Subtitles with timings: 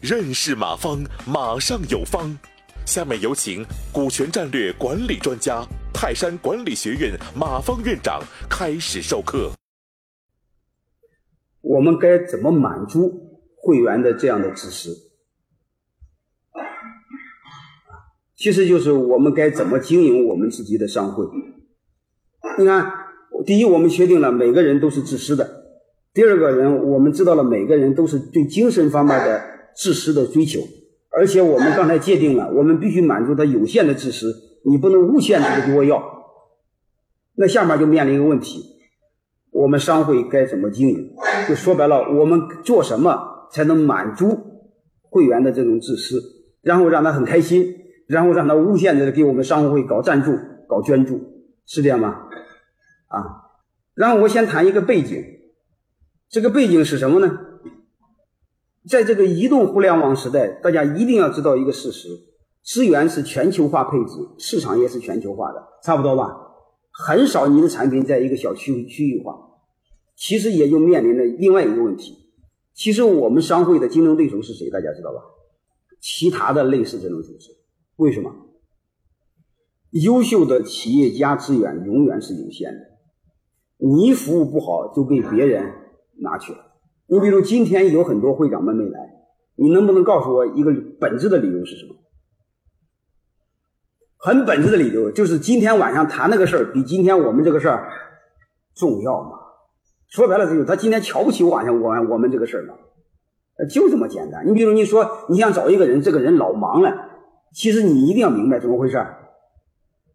[0.00, 2.38] 认识马方，马上有方。
[2.84, 8.20] 下面有请股权战略管理专家、泰山管理学院马方院长
[8.50, 9.52] 开始授课。
[11.60, 14.90] 我们该怎么满足会员的这样的指示？
[18.34, 21.24] 其实就是我们该怎么经营我们自己的商会。
[22.58, 22.92] 你看，
[23.46, 25.61] 第一，我们确定了每个人都是自私的；
[26.14, 29.42] 第二个人，我们知道了每个人都是对精神方面的
[29.74, 30.60] 自私的追求。
[31.14, 34.34] 而且我们刚才界定了，我们必须满足他有限的自私，
[34.64, 36.02] 你不能无限制的给我要。
[37.34, 38.62] 那下面就面临一个问题：
[39.50, 41.14] 我们商会该怎么经营？
[41.48, 44.38] 就说白了，我们做什么才能满足
[45.10, 46.20] 会员的这种自私，
[46.62, 47.74] 然后让他很开心，
[48.06, 50.32] 然后让他无限制的给我们商会搞赞助、
[50.68, 51.20] 搞捐助，
[51.66, 52.08] 是这样吗？
[53.08, 53.20] 啊，
[53.94, 55.22] 然后我先谈一个背景，
[56.32, 57.38] 这个背景是什么呢？
[58.88, 62.08] 在这个移动互联网时代，大家一定要知道一个事实：
[62.62, 66.34] 资源是全球化配置，市场也是全球化的，差不多吧？
[66.90, 69.50] 很少你的产品在一个小区区域化。
[70.16, 72.16] 其实也就面临着另外一个问题：
[72.72, 74.70] 其实我们商会的竞争对手是谁？
[74.70, 75.20] 大家知道吧？
[76.00, 77.50] 其他的类似这种组织。
[77.96, 78.34] 为什么？
[79.90, 85.70] 优秀的企业家资源永远是有限的，你服务不好就被别人
[86.20, 86.58] 拿去了。
[87.06, 88.98] 你比如今天有很多会长们没来，
[89.56, 91.94] 你能不能告诉我一个本质的理由是什么？
[94.16, 97.90] 很本质的理由就是今天晚上谈那个事儿比今天我们这个事儿
[98.74, 99.30] 重要嘛？
[100.08, 102.74] 说白了就是他今天瞧不起晚上我我们这个事儿嘛？
[103.68, 104.46] 就这么简单。
[104.46, 107.10] 你比如你说你想找一个人，这个人老忙了，
[107.52, 109.04] 其实你一定要明白怎么回事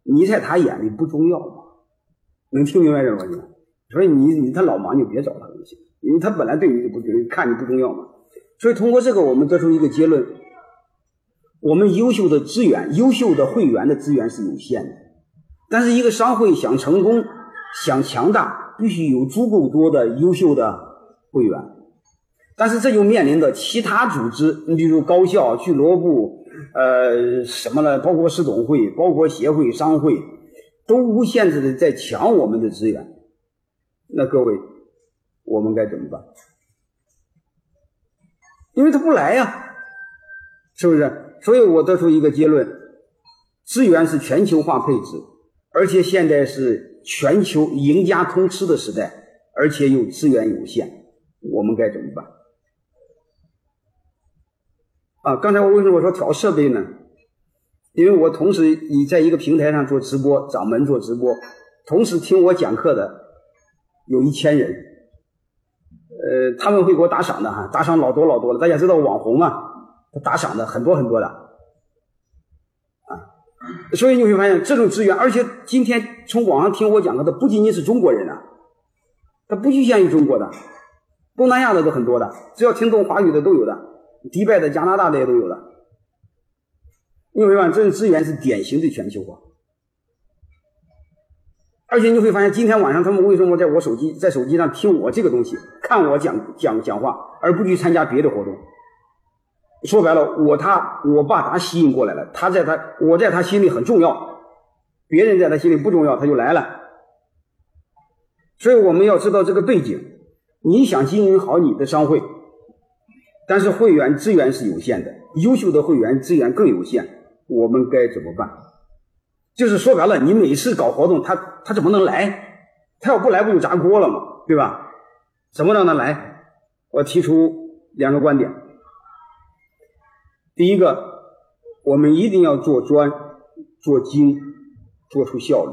[0.04, 1.64] 你在他眼里不重要嘛？
[2.50, 3.44] 能听明白这个问题吗？
[3.90, 5.78] 所以你你他老忙就别找他就行。
[6.08, 8.06] 因为他本来对你就不看你不重要嘛，
[8.58, 10.24] 所以通过这个我们得出一个结论：
[11.60, 14.90] 我们优秀的资源、优秀的会员的资源是有限的。
[15.68, 17.22] 但是一个商会想成功、
[17.84, 20.78] 想强大，必须有足够多的优秀的
[21.30, 21.60] 会员。
[22.56, 27.98] 但是这就面临着其他组织，你比如高校、俱乐部，呃，什么呢？
[27.98, 30.14] 包括市总会、包括协会、商会，
[30.86, 33.06] 都无限制的在抢我们的资源。
[34.06, 34.54] 那各位。
[35.50, 36.22] 我们该怎么办？
[38.74, 39.74] 因为他不来呀，
[40.76, 41.40] 是不是？
[41.42, 42.68] 所以我得出一个结论：
[43.64, 45.20] 资源是全球化配置，
[45.72, 49.12] 而且现在是全球赢家通吃的时代，
[49.56, 51.06] 而且又资源有限，
[51.52, 52.24] 我们该怎么办？
[55.22, 56.84] 啊，刚才我为什么说调设备呢？
[57.94, 61.34] 因为我同时你在一个平台上做直播，掌门做直播，
[61.86, 63.24] 同时听我讲课的
[64.06, 64.84] 有一千人。
[66.28, 68.58] 呃，他们会给我打赏的哈，打赏老多老多了。
[68.58, 69.48] 大家知道网红嘛，
[70.12, 73.16] 他打赏的很多很多的，啊，
[73.94, 78.42] 所以你会发现这种资源，而且今天从网上听我讲课的不仅仅是中国人啊，
[79.48, 80.50] 他不局限于中国的，
[81.34, 83.78] 东南亚的都很多的，只要听懂华语的都有的，
[84.30, 85.56] 迪拜的、加拿大的也都有的。
[87.32, 89.38] 你会发现这种资源是典型的全球化。
[91.90, 98.56] 而且你会发现，今天晚上他们为什么在我手机在手机上听我这个东西，看我讲讲讲话，而不去参加别的活动？
[99.84, 104.40] 说白了，我他我把他吸引过来了，他在他我在他心里很重要，
[105.08, 106.80] 别人在他心里不重要，他就来了。
[108.58, 110.16] 所以我们要知道这个背景。
[110.60, 112.20] 你想经营好你的商会，
[113.46, 117.08] 但是会员资源是有限的，优秀的会员资源更有限，
[117.46, 118.50] 我们该怎么办？
[119.58, 122.70] 就是说白了，你每次搞活动，他他怎么能来？
[123.00, 124.44] 他要不来，不就砸锅了吗？
[124.46, 124.92] 对吧？
[125.52, 126.44] 怎么让他来？
[126.90, 128.54] 我提出两个观点。
[130.54, 131.24] 第一个，
[131.82, 133.10] 我们一定要做专、
[133.82, 134.38] 做精，
[135.10, 135.72] 做出效率。